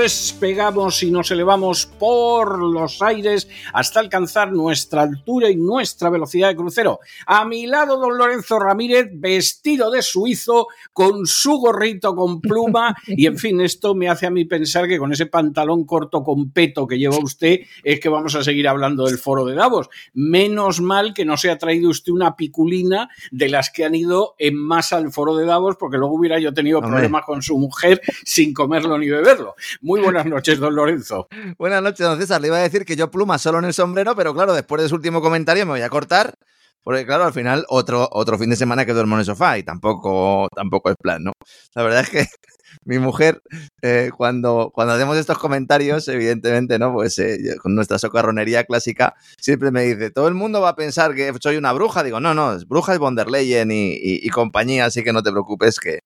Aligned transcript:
despegamos 0.00 1.02
y 1.02 1.10
nos 1.10 1.30
elevamos 1.30 1.84
por 1.84 2.58
los 2.58 3.02
aires 3.02 3.48
hasta 3.74 4.00
alcanzar 4.00 4.50
nuestra 4.50 5.02
altura 5.02 5.50
y 5.50 5.56
nuestra 5.56 6.08
velocidad 6.08 6.48
de 6.48 6.56
crucero. 6.56 7.00
A 7.26 7.44
mi 7.44 7.66
lado, 7.66 7.98
don 7.98 8.16
Lorenzo 8.16 8.58
Ramírez, 8.58 9.10
vestido 9.12 9.90
de 9.90 10.00
suizo, 10.00 10.68
con 10.94 11.26
su 11.26 11.58
gorrito 11.58 12.16
con 12.16 12.40
pluma, 12.40 12.96
y 13.06 13.26
en 13.26 13.36
fin, 13.36 13.60
esto 13.60 13.94
me 13.94 14.08
hace 14.08 14.26
a 14.26 14.30
mí 14.30 14.46
pensar 14.46 14.88
que 14.88 14.98
con 14.98 15.12
ese 15.12 15.26
pantalón 15.26 15.84
corto 15.84 16.22
con 16.22 16.50
peto 16.50 16.86
que 16.86 16.98
lleva 16.98 17.18
usted 17.18 17.60
es 17.84 18.00
que 18.00 18.08
vamos 18.08 18.34
a 18.34 18.42
seguir 18.42 18.68
hablando 18.68 19.04
del 19.04 19.18
foro 19.18 19.44
de 19.44 19.54
Davos. 19.54 19.90
Menos 20.14 20.80
mal 20.80 21.12
que 21.12 21.26
no 21.26 21.36
se 21.36 21.50
ha 21.50 21.58
traído 21.58 21.90
usted 21.90 22.12
una 22.12 22.36
piculina 22.36 23.10
de 23.30 23.50
las 23.50 23.68
que 23.68 23.84
han 23.84 23.94
ido 23.94 24.34
en 24.38 24.56
masa 24.56 24.96
al 24.96 25.12
foro 25.12 25.36
de 25.36 25.44
Davos, 25.44 25.76
porque 25.78 25.98
luego 25.98 26.14
hubiera 26.14 26.38
yo 26.38 26.54
tenido 26.54 26.80
problemas 26.80 27.24
con 27.26 27.42
su 27.42 27.58
mujer 27.58 28.00
sin 28.24 28.54
comerlo 28.54 28.96
ni 28.96 29.10
beberlo. 29.10 29.56
Muy 29.90 30.02
buenas 30.02 30.24
noches, 30.24 30.60
don 30.60 30.72
Lorenzo. 30.72 31.26
Buenas 31.58 31.82
noches, 31.82 32.06
don 32.06 32.16
César. 32.16 32.40
Le 32.40 32.46
iba 32.46 32.58
a 32.58 32.60
decir 32.60 32.84
que 32.84 32.94
yo 32.94 33.10
pluma 33.10 33.38
solo 33.38 33.58
en 33.58 33.64
el 33.64 33.74
sombrero, 33.74 34.14
pero 34.14 34.32
claro, 34.32 34.54
después 34.54 34.80
de 34.80 34.88
su 34.88 34.94
último 34.94 35.20
comentario 35.20 35.66
me 35.66 35.72
voy 35.72 35.80
a 35.80 35.88
cortar. 35.88 36.34
Porque 36.84 37.04
claro, 37.04 37.24
al 37.24 37.32
final 37.32 37.66
otro, 37.68 38.08
otro 38.12 38.38
fin 38.38 38.50
de 38.50 38.54
semana 38.54 38.86
que 38.86 38.92
duermo 38.92 39.16
en 39.16 39.20
el 39.20 39.24
sofá 39.24 39.58
y 39.58 39.64
tampoco, 39.64 40.46
tampoco 40.54 40.90
es 40.90 40.96
plan, 40.96 41.24
¿no? 41.24 41.32
La 41.74 41.82
verdad 41.82 42.02
es 42.02 42.10
que 42.10 42.26
mi 42.84 42.98
mujer, 42.98 43.42
eh, 43.82 44.10
cuando, 44.16 44.70
cuando 44.74 44.94
hacemos 44.94 45.16
estos 45.16 45.38
comentarios, 45.38 46.08
evidentemente, 46.08 46.78
¿no? 46.78 46.92
Pues 46.92 47.18
eh, 47.18 47.38
con 47.62 47.74
nuestra 47.74 47.98
socarronería 47.98 48.64
clásica, 48.64 49.14
siempre 49.38 49.70
me 49.70 49.82
dice, 49.84 50.10
todo 50.10 50.28
el 50.28 50.34
mundo 50.34 50.60
va 50.60 50.70
a 50.70 50.76
pensar 50.76 51.14
que 51.14 51.32
soy 51.40 51.56
una 51.56 51.72
bruja. 51.72 52.02
Digo, 52.02 52.20
no, 52.20 52.34
no, 52.34 52.54
es 52.54 52.66
bruja 52.66 52.92
es 52.92 52.98
von 52.98 53.14
der 53.14 53.28
Leyen 53.30 53.70
y, 53.70 53.92
y- 53.92 54.20
y 54.22 54.28
compañía, 54.30 54.86
así 54.86 55.02
que 55.02 55.12
no 55.12 55.22
te 55.22 55.30
preocupes 55.30 55.78
que, 55.80 56.00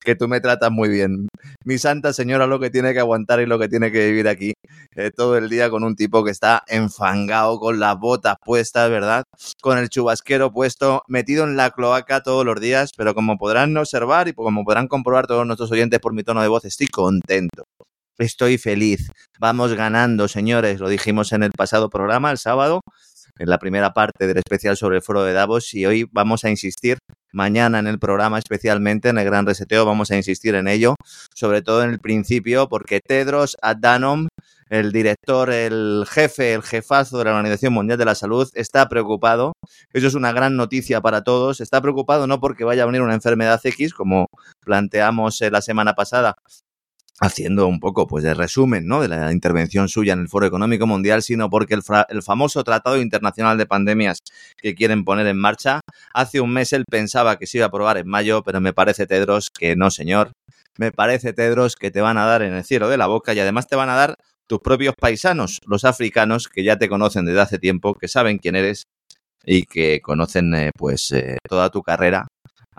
que 0.00 0.14
tú 0.14 0.28
me 0.28 0.40
tratas 0.40 0.70
muy 0.70 0.88
bien. 0.88 1.28
Mi 1.64 1.78
santa 1.78 2.12
señora 2.12 2.46
lo 2.46 2.58
que 2.60 2.70
tiene 2.70 2.92
que 2.92 3.00
aguantar 3.00 3.40
y 3.40 3.46
lo 3.46 3.58
que 3.58 3.68
tiene 3.68 3.92
que 3.92 4.06
vivir 4.06 4.28
aquí 4.28 4.54
eh, 4.96 5.10
todo 5.14 5.36
el 5.36 5.48
día 5.48 5.70
con 5.70 5.84
un 5.84 5.94
tipo 5.96 6.24
que 6.24 6.30
está 6.30 6.62
enfangado, 6.68 7.58
con 7.58 7.78
las 7.80 7.98
botas 7.98 8.36
puestas, 8.44 8.90
¿verdad? 8.90 9.24
Con 9.62 9.78
el 9.78 9.88
chubasquero 9.88 10.52
puesto, 10.52 11.02
metido 11.08 11.44
en 11.44 11.56
la 11.56 11.70
cloaca 11.70 12.22
todos 12.22 12.44
los 12.44 12.60
días, 12.60 12.92
pero 12.96 13.14
como 13.14 13.38
podrán 13.38 13.76
observar 13.76 14.28
y 14.28 14.32
como 14.32 14.64
podrán 14.64 14.88
comprobar 14.88 15.26
todos 15.26 15.46
nuestros 15.46 15.70
oyentes 15.72 16.00
mi 16.12 16.22
tono 16.22 16.42
de 16.42 16.48
voz, 16.48 16.64
estoy 16.64 16.86
contento. 16.86 17.64
Estoy 18.18 18.58
feliz. 18.58 19.08
Vamos 19.38 19.72
ganando, 19.74 20.28
señores. 20.28 20.78
Lo 20.78 20.88
dijimos 20.88 21.32
en 21.32 21.42
el 21.42 21.52
pasado 21.52 21.88
programa, 21.88 22.30
el 22.30 22.38
sábado, 22.38 22.82
en 23.38 23.48
la 23.48 23.58
primera 23.58 23.92
parte 23.92 24.26
del 24.26 24.36
especial 24.36 24.76
sobre 24.76 24.96
el 24.96 25.02
foro 25.02 25.24
de 25.24 25.32
Davos 25.32 25.72
y 25.74 25.86
hoy 25.86 26.06
vamos 26.12 26.44
a 26.44 26.50
insistir 26.50 26.98
mañana 27.32 27.78
en 27.78 27.86
el 27.86 27.98
programa 27.98 28.38
especialmente 28.38 29.08
en 29.08 29.18
el 29.18 29.24
gran 29.24 29.46
reseteo 29.46 29.84
vamos 29.84 30.10
a 30.10 30.16
insistir 30.16 30.54
en 30.54 30.68
ello 30.68 30.94
sobre 31.34 31.62
todo 31.62 31.82
en 31.82 31.90
el 31.90 31.98
principio 32.00 32.68
porque 32.68 33.00
Tedros 33.00 33.56
Adhanom 33.62 34.28
el 34.70 34.92
director, 34.92 35.50
el 35.50 36.04
jefe, 36.08 36.54
el 36.54 36.62
jefazo 36.62 37.18
de 37.18 37.24
la 37.24 37.32
Organización 37.32 37.72
Mundial 37.72 37.98
de 37.98 38.04
la 38.04 38.14
Salud 38.14 38.48
está 38.54 38.88
preocupado. 38.88 39.52
Eso 39.92 40.06
es 40.06 40.14
una 40.14 40.30
gran 40.32 40.56
noticia 40.56 41.00
para 41.00 41.24
todos. 41.24 41.60
Está 41.60 41.82
preocupado 41.82 42.28
no 42.28 42.38
porque 42.38 42.62
vaya 42.62 42.84
a 42.84 42.86
venir 42.86 43.02
una 43.02 43.14
enfermedad 43.14 43.60
X, 43.64 43.92
como 43.92 44.28
planteamos 44.64 45.40
eh, 45.42 45.50
la 45.50 45.60
semana 45.60 45.94
pasada, 45.94 46.36
haciendo 47.20 47.66
un 47.66 47.80
poco 47.80 48.06
pues 48.06 48.24
de 48.24 48.34
resumen 48.34 48.86
¿no? 48.86 49.02
de 49.02 49.08
la 49.08 49.30
intervención 49.30 49.88
suya 49.88 50.14
en 50.14 50.20
el 50.20 50.28
Foro 50.28 50.46
Económico 50.46 50.86
Mundial, 50.86 51.22
sino 51.22 51.50
porque 51.50 51.74
el, 51.74 52.22
famoso 52.22 52.64
Tratado 52.64 53.00
Internacional 53.00 53.58
de 53.58 53.66
Pandemias 53.66 54.20
que 54.56 54.74
quieren 54.74 55.04
poner 55.04 55.26
en 55.26 55.36
marcha, 55.36 55.80
hace 56.14 56.40
un 56.40 56.52
mes 56.52 56.72
él 56.72 56.84
pensaba 56.90 57.36
que 57.38 57.46
se 57.46 57.58
iba 57.58 57.66
a 57.66 57.68
aprobar 57.68 57.98
en 57.98 58.08
mayo, 58.08 58.42
pero 58.42 58.60
me 58.60 58.72
parece, 58.72 59.06
Tedros, 59.06 59.50
que 59.50 59.76
no, 59.76 59.90
señor. 59.90 60.32
Me 60.78 60.92
parece, 60.92 61.32
Tedros, 61.32 61.76
que 61.76 61.90
te 61.90 62.00
van 62.00 62.16
a 62.16 62.24
dar 62.24 62.42
en 62.42 62.54
el 62.54 62.64
cielo 62.64 62.88
de 62.88 62.96
la 62.96 63.06
boca 63.06 63.34
y 63.34 63.40
además 63.40 63.66
te 63.66 63.76
van 63.76 63.90
a 63.90 63.96
dar 63.96 64.14
tus 64.46 64.60
propios 64.60 64.94
paisanos, 64.98 65.58
los 65.66 65.84
africanos, 65.84 66.48
que 66.48 66.64
ya 66.64 66.78
te 66.78 66.88
conocen 66.88 67.26
desde 67.26 67.40
hace 67.40 67.58
tiempo, 67.58 67.94
que 67.94 68.08
saben 68.08 68.38
quién 68.38 68.56
eres 68.56 68.86
y 69.44 69.64
que 69.64 70.00
conocen 70.00 70.54
eh, 70.54 70.70
pues 70.76 71.12
eh, 71.12 71.36
toda 71.48 71.70
tu 71.70 71.82
carrera 71.82 72.26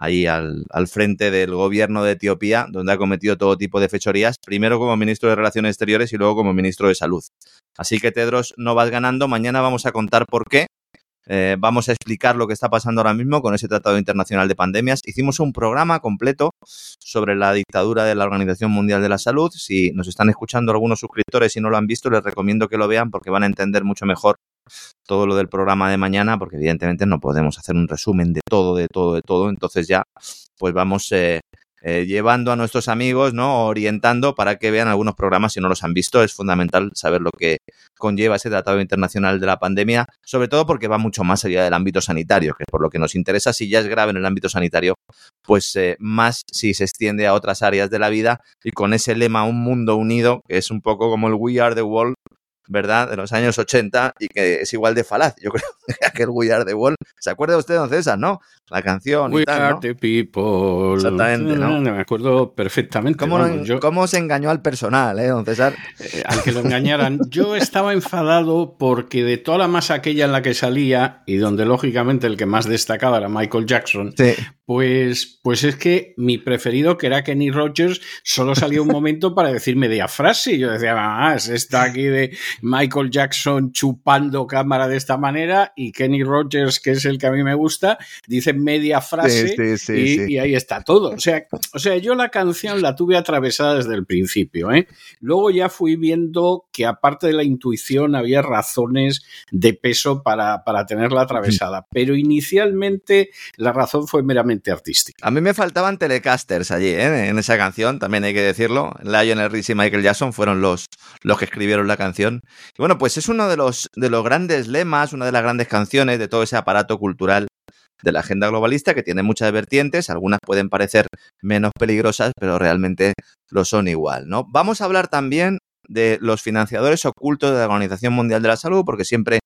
ahí 0.02 0.26
al, 0.26 0.66
al 0.72 0.88
frente 0.88 1.30
del 1.30 1.52
gobierno 1.52 2.04
de 2.04 2.14
Etiopía, 2.14 2.66
donde 2.70 2.92
ha 2.92 2.98
cometido 2.98 3.38
todo 3.38 3.56
tipo 3.56 3.80
de 3.80 3.88
fechorías, 3.88 4.38
primero 4.44 4.80
como 4.80 4.98
ministro 4.98 5.30
de 5.30 5.36
Relaciones 5.36 5.70
Exteriores 5.70 6.12
y 6.12 6.18
luego 6.18 6.36
como 6.36 6.54
ministro 6.54 6.88
de 6.88 6.96
Salud. 6.96 7.24
Así 7.78 8.00
que, 8.00 8.12
Tedros, 8.12 8.56
no 8.58 8.74
vas 8.74 8.90
ganando. 8.90 9.28
Mañana 9.28 9.62
vamos 9.62 9.86
a 9.86 9.92
contar 9.92 10.26
por 10.26 10.50
qué. 10.50 10.66
Eh, 11.28 11.56
vamos 11.60 11.88
a 11.88 11.92
explicar 11.92 12.36
lo 12.36 12.48
que 12.48 12.54
está 12.54 12.68
pasando 12.68 13.02
ahora 13.02 13.14
mismo 13.14 13.44
con 13.44 13.54
ese 13.54 13.68
Tratado 13.68 14.00
Internacional 14.00 14.48
de 14.48 14.56
Pandemias. 14.56 15.02
Hicimos 15.06 15.40
un 15.40 15.54
programa 15.54 16.00
completo 16.00 16.50
sobre 16.66 17.36
la 17.36 17.54
dictadura 17.54 18.04
de 18.04 18.16
la 18.16 18.26
Organización 18.26 18.72
Mundial 18.72 19.04
de 19.04 19.10
la 19.10 19.20
Salud. 19.20 19.52
Si 19.52 19.92
nos 19.92 20.08
están 20.08 20.30
escuchando 20.30 20.72
algunos 20.72 21.00
suscriptores 21.00 21.56
y 21.56 21.62
no 21.62 21.70
lo 21.70 21.78
han 21.78 21.86
visto, 21.86 22.10
les 22.10 22.24
recomiendo 22.24 22.68
que 22.68 22.78
lo 22.78 22.88
vean 22.88 23.12
porque 23.12 23.30
van 23.30 23.44
a 23.44 23.46
entender 23.46 23.84
mucho 23.84 24.08
mejor 24.08 24.38
todo 25.06 25.28
lo 25.28 25.36
del 25.36 25.50
programa 25.50 25.90
de 25.90 25.98
mañana, 25.98 26.38
porque 26.38 26.56
evidentemente 26.56 27.06
no 27.06 27.20
podemos 27.20 27.58
hacer 27.58 27.76
un 27.76 27.88
resumen 27.88 28.34
de 28.34 28.42
todo, 28.50 28.76
de 28.76 28.88
todo, 28.88 29.16
de 29.16 29.22
todo. 29.22 29.50
Entonces 29.50 29.88
ya, 29.88 30.04
pues 30.58 30.74
vamos 30.74 31.12
eh, 31.12 31.42
eh, 31.84 32.06
llevando 32.06 32.52
a 32.52 32.56
nuestros 32.56 32.88
amigos, 32.88 33.34
¿no? 33.34 33.66
Orientando 33.66 34.36
para 34.36 34.58
que 34.58 34.70
vean 34.70 34.88
algunos 34.88 35.16
programas 35.16 35.54
si 35.54 35.60
no 35.60 35.68
los 35.68 35.84
han 35.84 35.96
visto. 35.96 36.24
Es 36.24 36.34
fundamental 36.34 36.92
saber 36.94 37.22
lo 37.22 37.32
que 37.32 37.58
conlleva 37.98 38.36
ese 38.36 38.50
Tratado 38.50 38.80
Internacional 38.80 39.40
de 39.40 39.48
la 39.48 39.58
Pandemia, 39.58 40.06
sobre 40.24 40.48
todo 40.48 40.68
porque 40.68 40.88
va 40.88 41.00
mucho 41.00 41.24
más 41.24 41.44
allá 41.44 41.64
del 41.64 41.74
ámbito 41.74 42.00
sanitario, 42.00 42.54
que 42.56 42.64
es 42.64 42.72
por 42.72 42.82
lo 42.82 42.90
que 42.92 43.00
nos 43.00 43.16
interesa. 43.16 43.52
Si 43.52 43.68
ya 43.68 43.80
es 43.80 43.88
grave 43.88 44.12
en 44.12 44.18
el 44.18 44.26
ámbito 44.28 44.48
sanitario, 44.48 44.94
pues 45.42 45.76
eh, 45.76 45.96
más 46.00 46.44
si 46.52 46.76
se 46.76 46.84
extiende 46.84 47.26
a 47.26 47.34
otras 47.34 47.64
áreas 47.64 47.90
de 47.90 47.98
la 47.98 48.10
vida 48.10 48.42
y 48.64 48.72
con 48.72 48.94
ese 48.94 49.16
lema 49.16 49.44
Un 49.44 49.64
mundo 49.64 49.96
unido, 49.96 50.42
que 50.48 50.58
es 50.58 50.70
un 50.70 50.82
poco 50.82 51.10
como 51.10 51.30
el 51.30 51.34
We 51.34 51.60
Are 51.60 51.74
the 51.74 51.82
World, 51.82 52.14
¿verdad? 52.72 53.10
De 53.10 53.18
los 53.18 53.34
años 53.34 53.60
80 53.60 54.16
y 54.18 54.30
que 54.30 54.62
es 54.62 54.74
igual 54.74 54.96
de 54.96 55.04
falaz. 55.04 55.36
Yo 55.42 55.52
creo 55.52 55.70
que 56.00 56.06
aquel 56.06 56.30
Are 56.52 56.66
the 56.66 56.74
World. 56.74 56.98
¿Se 57.20 57.30
acuerda 57.30 57.58
usted, 57.58 57.76
don 57.76 57.90
César, 57.90 58.18
no? 58.18 58.40
La 58.72 58.82
canción 58.82 59.34
We 59.34 59.42
y 59.42 59.46
tal, 59.46 59.62
are 59.62 59.74
¿no? 59.74 59.80
the 59.82 59.96
people. 59.96 60.96
Exactamente, 60.96 61.56
¿no? 61.58 61.82
Me 61.82 61.90
acuerdo 62.00 62.54
perfectamente. 62.56 63.18
¿Cómo, 63.20 63.64
yo- 63.64 63.80
cómo 63.80 64.08
se 64.08 64.18
engañó 64.18 64.50
al 64.50 64.62
personal, 64.62 65.20
eh, 65.20 65.28
don 65.28 65.44
César? 65.46 65.76
eh, 66.00 66.24
al 66.26 66.42
que 66.42 66.52
lo 66.54 66.62
engañaran. 66.62 67.20
Yo 67.30 67.56
estaba 67.56 67.94
enfadado 67.94 68.78
porque 68.80 69.24
de 69.24 69.38
toda 69.38 69.58
la 69.58 69.68
masa 69.68 69.96
aquella 69.96 70.26
en 70.26 70.32
la 70.32 70.42
que 70.42 70.54
salía 70.54 71.22
y 71.26 71.36
donde 71.38 71.66
lógicamente 71.66 72.28
el 72.28 72.38
que 72.38 72.46
más 72.46 72.66
destacaba 72.66 73.18
era 73.18 73.28
Michael 73.30 73.66
Jackson, 73.66 74.14
Sí. 74.18 74.34
pues, 74.66 75.40
pues 75.44 75.64
es 75.66 75.76
que 75.76 76.14
mi 76.18 76.38
preferido, 76.38 76.98
que 76.98 77.08
era 77.08 77.24
Kenny 77.24 77.52
Rogers, 77.52 78.00
solo 78.24 78.56
salía 78.56 78.82
un 78.82 78.88
momento 78.88 79.36
para 79.36 79.52
decir 79.52 79.76
media 79.76 80.08
frase. 80.08 80.54
Y 80.54 80.60
yo 80.60 80.72
decía, 80.72 80.96
ah, 80.98 81.36
es 81.36 81.50
esta 81.50 81.84
aquí 81.84 82.04
de 82.04 82.38
Michael 82.62 83.10
Jackson 83.10 83.72
chupando 83.74 84.48
cámara 84.48 84.88
de 84.88 84.96
esta 84.96 85.18
manera 85.18 85.74
y 85.76 85.92
Kenny 85.92 86.24
Rogers, 86.24 86.80
que 86.80 86.92
es 86.92 87.04
el 87.06 87.18
que 87.18 87.28
a 87.28 87.32
mí 87.32 87.44
me 87.44 87.54
gusta, 87.54 87.98
dice 88.28 88.54
media 88.64 89.02
frase 89.02 89.50
Sí, 89.50 89.78
sí, 89.78 89.78
sí, 89.78 90.26
y, 90.34 90.38
ahí 90.38 90.56
está 90.56 90.82
todo. 90.84 91.10
O 91.10 91.20
sea, 91.20 91.46
o 91.74 91.80
sea, 91.80 91.98
yo 91.98 92.16
la 92.16 92.30
canción 92.30 92.82
la 92.82 92.96
tuve 92.96 93.18
atravesada 93.18 93.76
desde 93.76 93.96
el 93.96 94.06
principio. 94.06 94.72
¿eh? 94.72 94.88
Luego 95.20 95.50
ya 95.50 95.70
fui 95.70 95.96
viendo 95.96 96.66
que 96.72 96.86
aparte 96.86 97.28
de 97.28 97.34
la 97.34 97.44
intuición 97.44 98.16
había 98.16 98.42
razones 98.42 99.24
de 99.52 99.74
peso 99.74 100.24
para, 100.24 100.64
para 100.64 100.86
tenerla 100.86 101.22
atravesada. 101.22 101.88
Pero 101.92 102.16
inicialmente 102.16 103.30
la 103.58 103.74
razón 103.74 104.08
fue 104.08 104.24
meramente 104.24 104.72
artística. 104.72 105.18
A 105.26 105.32
mí 105.32 105.42
me 105.42 105.54
faltaban 105.54 105.98
telecasters 105.98 106.72
allí, 106.72 106.88
¿eh? 106.88 107.28
en 107.28 107.38
esa 107.40 107.58
canción, 107.58 108.00
también 108.00 108.24
hay 108.24 108.34
que 108.34 108.42
decirlo. 108.42 108.94
Lionel 109.04 109.52
Richie 109.52 109.74
y 109.74 109.76
Michael 109.76 110.04
Jackson 110.04 110.34
fueron 110.34 110.62
los, 110.62 110.88
los 111.22 111.38
que 111.38 111.46
escribieron 111.46 111.88
la 111.88 111.98
canción. 111.98 112.44
Y 112.74 112.80
bueno, 112.80 112.98
pues 112.98 113.18
es 113.18 113.30
uno 113.30 113.48
de 113.48 113.58
los, 113.58 113.90
de 113.96 114.10
los 114.10 114.24
grandes 114.24 114.68
lemas, 114.68 115.14
una 115.14 115.26
de 115.26 115.32
las 115.32 115.44
grandes 115.44 115.68
canciones 115.68 116.20
de 116.20 116.28
todo 116.28 116.44
ese 116.44 116.56
aparato 116.56 116.98
cultural 116.98 117.48
de 118.04 118.12
la 118.12 118.22
agenda 118.22 118.48
globalista 118.48 118.94
que 118.94 119.04
tiene 119.04 119.24
muchas 119.24 119.52
vertientes, 119.52 120.10
algunas 120.10 120.40
pueden 120.46 120.70
parecer 120.70 121.08
menos 121.42 121.72
peligrosas, 121.78 122.32
pero 122.40 122.60
realmente 122.60 123.14
lo 123.50 123.66
son 123.66 123.88
igual, 123.88 124.28
¿no? 124.28 124.46
Vamos 124.50 124.82
a 124.82 124.86
hablar 124.86 125.08
también 125.08 125.60
de 125.88 126.18
los 126.22 126.42
financiadores 126.42 127.06
ocultos 127.06 127.52
de 127.52 127.58
la 127.58 127.66
Organización 127.66 128.14
Mundial 128.14 128.42
de 128.42 128.48
la 128.48 128.58
Salud, 128.58 128.84
porque 128.86 129.04
siempre 129.04 129.40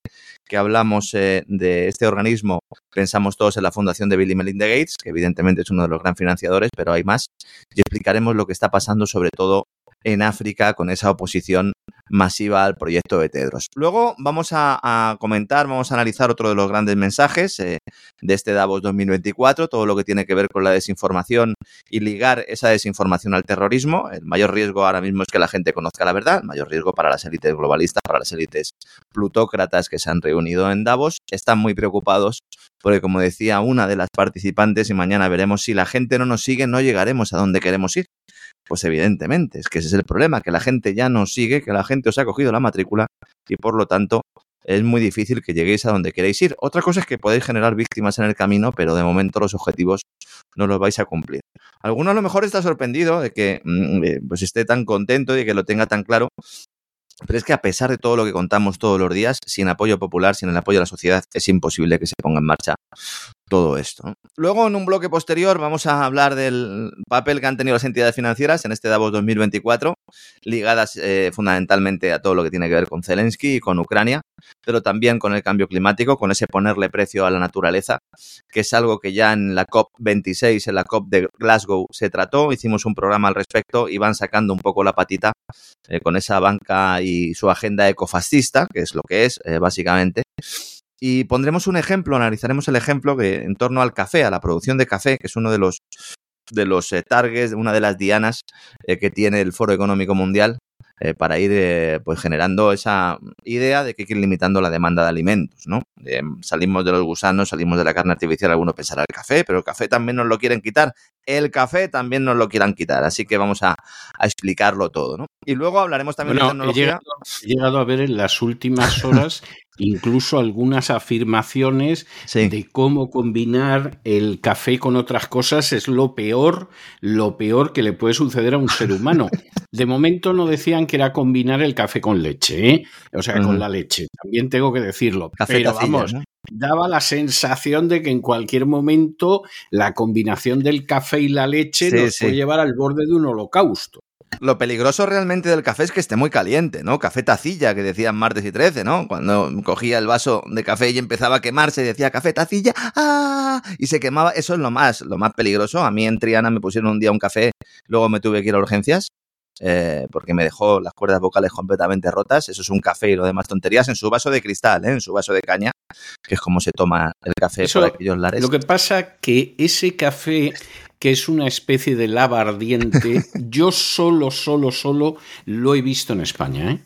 que 0.48 0.56
hablamos 0.56 1.12
eh, 1.14 1.42
de 1.48 1.88
este 1.88 2.06
organismo 2.06 2.60
pensamos 2.92 3.36
todos 3.36 3.56
en 3.56 3.64
la 3.64 3.72
fundación 3.72 4.08
de 4.08 4.16
Bill 4.16 4.30
y 4.30 4.34
Melinda 4.36 4.66
Gates, 4.66 4.94
que 5.02 5.10
evidentemente 5.10 5.62
es 5.62 5.70
uno 5.70 5.82
de 5.82 5.88
los 5.88 6.00
gran 6.00 6.14
financiadores, 6.14 6.70
pero 6.76 6.92
hay 6.92 7.02
más, 7.02 7.26
y 7.74 7.80
explicaremos 7.80 8.36
lo 8.36 8.46
que 8.46 8.52
está 8.52 8.70
pasando 8.70 9.06
sobre 9.06 9.30
todo 9.30 9.64
en 10.04 10.22
África 10.22 10.74
con 10.74 10.90
esa 10.90 11.10
oposición 11.10 11.72
masiva 12.08 12.64
al 12.64 12.76
proyecto 12.76 13.18
de 13.18 13.28
Tedros. 13.28 13.68
Luego 13.74 14.14
vamos 14.18 14.50
a, 14.52 15.16
comentar, 15.18 15.66
vamos 15.66 15.90
a 15.90 15.94
analizar 15.94 16.30
otro 16.30 16.48
de 16.48 16.54
los 16.54 16.68
grandes 16.68 16.96
mensajes 16.96 17.58
eh, 17.60 17.78
de 18.20 18.34
este 18.34 18.52
Davos 18.52 18.82
2024, 18.82 19.68
todo 19.68 19.86
lo 19.86 19.96
que 19.96 20.04
tiene 20.04 20.24
que 20.24 20.34
ver 20.34 20.48
con 20.48 20.64
la 20.64 20.70
desinformación 20.70 21.54
y 21.90 22.00
ligar 22.00 22.44
esa 22.48 22.68
desinformación 22.68 23.34
al 23.34 23.42
terrorismo. 23.42 24.08
El 24.10 24.24
mayor 24.24 24.54
riesgo 24.54 24.86
ahora 24.86 25.00
mismo 25.00 25.22
es 25.22 25.28
que 25.28 25.38
la 25.38 25.48
gente 25.48 25.72
conozca 25.72 26.04
la 26.04 26.12
verdad, 26.12 26.40
el 26.40 26.46
mayor 26.46 26.68
riesgo 26.70 26.92
para 26.92 27.10
las 27.10 27.24
élites 27.24 27.54
globalistas, 27.54 28.02
para 28.04 28.20
las 28.20 28.32
élites 28.32 28.74
plutócratas 29.12 29.88
que 29.88 29.98
se 29.98 30.10
han 30.10 30.22
reunido 30.22 30.70
en 30.70 30.84
Davos. 30.84 31.18
Están 31.30 31.58
muy 31.58 31.74
preocupados 31.74 32.40
porque, 32.80 33.00
como 33.00 33.20
decía 33.20 33.60
una 33.60 33.88
de 33.88 33.96
las 33.96 34.08
participantes, 34.10 34.90
y 34.90 34.94
mañana 34.94 35.28
veremos 35.28 35.62
si 35.62 35.74
la 35.74 35.86
gente 35.86 36.18
no 36.18 36.26
nos 36.26 36.42
sigue, 36.42 36.66
no 36.66 36.80
llegaremos 36.80 37.32
a 37.32 37.38
donde 37.38 37.60
queremos 37.60 37.96
ir. 37.96 38.06
Pues 38.66 38.84
evidentemente, 38.84 39.60
es 39.60 39.68
que 39.68 39.78
ese 39.78 39.88
es 39.88 39.94
el 39.94 40.04
problema, 40.04 40.40
que 40.40 40.50
la 40.50 40.60
gente 40.60 40.94
ya 40.94 41.08
nos 41.08 41.32
sigue, 41.32 41.62
que 41.62 41.72
la 41.72 41.84
gente 41.84 42.08
os 42.08 42.18
ha 42.18 42.24
cogido 42.24 42.52
la 42.52 42.60
matrícula 42.60 43.06
y 43.48 43.56
por 43.56 43.76
lo 43.76 43.86
tanto 43.86 44.22
es 44.64 44.82
muy 44.82 45.00
difícil 45.00 45.42
que 45.42 45.54
lleguéis 45.54 45.86
a 45.86 45.92
donde 45.92 46.12
queréis 46.12 46.42
ir. 46.42 46.56
Otra 46.58 46.82
cosa 46.82 47.00
es 47.00 47.06
que 47.06 47.18
podéis 47.18 47.44
generar 47.44 47.76
víctimas 47.76 48.18
en 48.18 48.24
el 48.24 48.34
camino, 48.34 48.72
pero 48.72 48.96
de 48.96 49.04
momento 49.04 49.38
los 49.38 49.54
objetivos 49.54 50.02
no 50.56 50.66
los 50.66 50.80
vais 50.80 50.98
a 50.98 51.04
cumplir. 51.04 51.40
Alguno 51.80 52.10
a 52.10 52.14
lo 52.14 52.22
mejor 52.22 52.44
está 52.44 52.62
sorprendido 52.62 53.20
de 53.20 53.30
que 53.30 53.60
mm, 53.64 54.04
eh, 54.04 54.20
pues 54.28 54.42
esté 54.42 54.64
tan 54.64 54.84
contento 54.84 55.34
y 55.34 55.38
de 55.38 55.44
que 55.44 55.54
lo 55.54 55.64
tenga 55.64 55.86
tan 55.86 56.02
claro. 56.02 56.28
Pero 57.26 57.38
es 57.38 57.44
que 57.44 57.54
a 57.54 57.62
pesar 57.62 57.90
de 57.90 57.96
todo 57.96 58.16
lo 58.16 58.24
que 58.24 58.32
contamos 58.32 58.78
todos 58.78 59.00
los 59.00 59.12
días, 59.12 59.38
sin 59.46 59.68
apoyo 59.68 59.98
popular, 59.98 60.34
sin 60.34 60.50
el 60.50 60.56
apoyo 60.56 60.78
de 60.78 60.82
la 60.82 60.86
sociedad, 60.86 61.24
es 61.32 61.48
imposible 61.48 61.98
que 61.98 62.06
se 62.06 62.14
ponga 62.22 62.40
en 62.40 62.44
marcha 62.44 62.74
todo 63.48 63.78
esto. 63.78 64.14
Luego, 64.36 64.66
en 64.66 64.74
un 64.74 64.84
bloque 64.84 65.08
posterior, 65.08 65.58
vamos 65.58 65.86
a 65.86 66.04
hablar 66.04 66.34
del 66.34 66.90
papel 67.08 67.40
que 67.40 67.46
han 67.46 67.56
tenido 67.56 67.74
las 67.74 67.84
entidades 67.84 68.14
financieras 68.14 68.64
en 68.64 68.72
este 68.72 68.88
Davos 68.88 69.12
2024, 69.12 69.94
ligadas 70.42 70.96
eh, 70.96 71.30
fundamentalmente 71.32 72.12
a 72.12 72.20
todo 72.20 72.34
lo 72.34 72.42
que 72.42 72.50
tiene 72.50 72.68
que 72.68 72.74
ver 72.74 72.88
con 72.88 73.02
Zelensky 73.02 73.56
y 73.56 73.60
con 73.60 73.78
Ucrania, 73.78 74.20
pero 74.64 74.82
también 74.82 75.18
con 75.18 75.34
el 75.34 75.42
cambio 75.42 75.68
climático, 75.68 76.18
con 76.18 76.32
ese 76.32 76.46
ponerle 76.46 76.90
precio 76.90 77.24
a 77.24 77.30
la 77.30 77.38
naturaleza, 77.38 77.98
que 78.50 78.60
es 78.60 78.72
algo 78.74 78.98
que 78.98 79.12
ya 79.12 79.32
en 79.32 79.54
la 79.54 79.64
COP26, 79.64 80.68
en 80.68 80.74
la 80.74 80.84
COP 80.84 81.08
de 81.08 81.28
Glasgow, 81.38 81.86
se 81.90 82.10
trató. 82.10 82.52
Hicimos 82.52 82.84
un 82.84 82.94
programa 82.94 83.28
al 83.28 83.34
respecto 83.34 83.88
y 83.88 83.98
van 83.98 84.14
sacando 84.14 84.52
un 84.52 84.60
poco 84.60 84.84
la 84.84 84.92
patita 84.92 85.32
eh, 85.88 86.00
con 86.00 86.16
esa 86.16 86.40
banca 86.40 87.00
y 87.02 87.34
su 87.34 87.50
agenda 87.50 87.88
ecofascista, 87.88 88.66
que 88.72 88.80
es 88.80 88.94
lo 88.94 89.02
que 89.02 89.24
es, 89.24 89.40
eh, 89.44 89.58
básicamente. 89.58 90.22
Y 91.00 91.24
pondremos 91.24 91.66
un 91.66 91.76
ejemplo, 91.76 92.16
analizaremos 92.16 92.68
el 92.68 92.76
ejemplo 92.76 93.16
que 93.16 93.42
en 93.42 93.54
torno 93.54 93.82
al 93.82 93.92
café, 93.92 94.24
a 94.24 94.30
la 94.30 94.40
producción 94.40 94.78
de 94.78 94.86
café, 94.86 95.18
que 95.18 95.26
es 95.26 95.36
uno 95.36 95.50
de 95.50 95.58
los 95.58 95.78
de 96.52 96.64
los 96.64 96.92
eh, 96.92 97.02
targets, 97.02 97.52
una 97.54 97.72
de 97.72 97.80
las 97.80 97.98
dianas 97.98 98.42
que 98.86 99.10
tiene 99.10 99.40
el 99.40 99.52
Foro 99.52 99.72
Económico 99.72 100.14
Mundial 100.14 100.58
eh, 101.00 101.14
para 101.14 101.38
ir 101.38 101.50
eh, 101.52 102.00
pues 102.04 102.20
generando 102.20 102.72
esa 102.72 103.18
idea 103.44 103.84
de 103.84 103.94
que 103.94 104.02
hay 104.02 104.06
que 104.06 104.14
ir 104.14 104.20
limitando 104.20 104.60
la 104.60 104.70
demanda 104.70 105.02
de 105.02 105.10
alimentos, 105.10 105.66
¿no? 105.66 105.82
Eh, 106.04 106.22
salimos 106.40 106.84
de 106.84 106.92
los 106.92 107.02
gusanos, 107.02 107.50
salimos 107.50 107.76
de 107.78 107.84
la 107.84 107.92
carne 107.94 108.12
artificial, 108.12 108.50
alguno 108.50 108.74
pensará 108.74 109.02
el 109.02 109.14
café, 109.14 109.44
pero 109.44 109.58
el 109.58 109.64
café 109.64 109.88
también 109.88 110.16
nos 110.16 110.26
lo 110.26 110.38
quieren 110.38 110.60
quitar. 110.62 110.94
El 111.26 111.50
café 111.50 111.88
también 111.88 112.24
nos 112.24 112.36
lo 112.36 112.48
quieran 112.48 112.72
quitar, 112.74 113.04
así 113.04 113.26
que 113.26 113.36
vamos 113.36 113.62
a, 113.62 113.76
a 114.18 114.26
explicarlo 114.26 114.90
todo, 114.90 115.18
¿no? 115.18 115.26
Y 115.44 115.54
luego 115.54 115.80
hablaremos 115.80 116.16
también 116.16 116.38
Bueno, 116.38 116.46
de 116.64 116.70
he 116.70 116.72
tecnología. 116.72 116.84
llegado, 116.84 117.00
he 117.42 117.46
llegado 117.46 117.78
a 117.78 117.84
ver 117.84 118.00
en 118.00 118.16
las 118.16 118.40
últimas 118.42 119.04
horas 119.04 119.42
incluso 119.78 120.38
algunas 120.38 120.90
afirmaciones 120.90 122.06
Sí. 122.26 122.48
de 122.48 122.68
cómo 122.70 123.10
combinar 123.10 124.00
el 124.04 124.40
café 124.40 124.78
con 124.78 124.96
otras 124.96 125.26
cosas 125.28 125.72
es 125.72 125.88
lo 125.88 126.14
peor, 126.14 126.68
lo 127.00 127.36
peor 127.36 127.72
que 127.72 127.82
le 127.82 127.92
puede 127.92 128.14
suceder 128.14 128.54
a 128.54 128.58
un 128.58 128.68
ser 128.68 128.92
humano. 128.92 129.28
De 129.72 129.86
momento 129.86 130.32
no 130.32 130.46
decían 130.46 130.86
que 130.86 130.96
era 130.96 131.12
combinar 131.12 131.62
el 131.62 131.74
café 131.74 132.00
con 132.00 132.22
leche, 132.22 132.70
¿eh? 132.70 132.82
o 133.12 133.22
sea, 133.22 133.40
con 133.42 133.58
la 133.58 133.68
leche. 133.68 134.06
También 134.22 134.48
tengo 134.48 134.72
que 134.72 134.80
decirlo. 134.80 135.30
Café 135.36 135.54
pero 135.54 135.72
tacilla, 135.72 135.92
vamos, 135.92 136.14
¿no? 136.14 136.22
Daba 136.50 136.88
la 136.88 137.00
sensación 137.00 137.88
de 137.88 138.02
que 138.02 138.10
en 138.10 138.20
cualquier 138.20 138.66
momento 138.66 139.42
la 139.70 139.94
combinación 139.94 140.60
del 140.62 140.86
café 140.86 141.20
y 141.20 141.28
la 141.28 141.46
leche 141.46 141.90
Sí, 141.90 141.96
nos 141.96 142.14
sí. 142.14 142.24
puede 142.24 142.36
llevar 142.36 142.60
al 142.60 142.74
borde 142.74 143.06
de 143.06 143.14
un 143.14 143.26
holocausto. 143.26 144.00
Lo 144.40 144.58
peligroso 144.58 145.06
realmente 145.06 145.48
del 145.48 145.62
café 145.62 145.84
es 145.84 145.92
que 145.92 146.00
esté 146.00 146.16
muy 146.16 146.30
caliente, 146.30 146.82
¿no? 146.82 146.98
Café 146.98 147.22
tacilla, 147.22 147.74
que 147.74 147.82
decían 147.82 148.16
martes 148.16 148.44
y 148.44 148.52
13, 148.52 148.84
¿no? 148.84 149.06
Cuando 149.08 149.50
cogía 149.64 149.98
el 149.98 150.06
vaso 150.06 150.42
de 150.50 150.64
café 150.64 150.90
y 150.90 150.98
empezaba 150.98 151.36
a 151.36 151.40
quemarse 151.40 151.82
y 151.82 151.86
decía 151.86 152.10
café 152.10 152.32
tacilla, 152.32 152.74
¡ah! 152.76 153.62
Y 153.78 153.86
se 153.86 154.00
quemaba. 154.00 154.32
Eso 154.32 154.54
es 154.54 154.60
lo 154.60 154.70
más, 154.70 155.00
lo 155.02 155.16
más 155.16 155.32
peligroso. 155.34 155.84
A 155.84 155.90
mí 155.90 156.06
en 156.06 156.18
Triana 156.18 156.50
me 156.50 156.60
pusieron 156.60 156.90
un 156.90 156.98
día 157.00 157.12
un 157.12 157.18
café, 157.18 157.52
luego 157.86 158.08
me 158.08 158.20
tuve 158.20 158.42
que 158.42 158.48
ir 158.48 158.54
a 158.54 158.58
urgencias. 158.58 159.08
Eh, 159.60 160.06
porque 160.10 160.34
me 160.34 160.44
dejó 160.44 160.80
las 160.80 160.92
cuerdas 160.92 161.20
vocales 161.20 161.50
completamente 161.50 162.10
rotas. 162.10 162.48
Eso 162.48 162.62
es 162.62 162.70
un 162.70 162.80
café 162.80 163.10
y 163.10 163.16
lo 163.16 163.24
demás 163.24 163.48
tonterías 163.48 163.88
en 163.88 163.96
su 163.96 164.10
vaso 164.10 164.30
de 164.30 164.42
cristal, 164.42 164.84
¿eh? 164.84 164.92
en 164.92 165.00
su 165.00 165.12
vaso 165.12 165.32
de 165.32 165.40
caña, 165.40 165.72
que 166.22 166.34
es 166.34 166.40
como 166.40 166.60
se 166.60 166.72
toma 166.72 167.12
el 167.24 167.32
café 167.34 167.64
Eso, 167.64 167.80
por 167.80 167.88
aquellos 167.88 168.18
lares. 168.18 168.42
Lo 168.42 168.50
que 168.50 168.60
pasa 168.60 169.16
que 169.16 169.54
ese 169.58 169.96
café 169.96 170.52
que 170.98 171.10
es 171.10 171.28
una 171.28 171.46
especie 171.46 171.94
de 171.94 172.08
lava 172.08 172.40
ardiente, 172.40 173.22
yo 173.34 173.70
solo, 173.70 174.30
solo, 174.30 174.72
solo 174.72 175.16
lo 175.44 175.74
he 175.74 175.82
visto 175.82 176.12
en 176.12 176.20
España, 176.20 176.72
¿eh? 176.72 176.80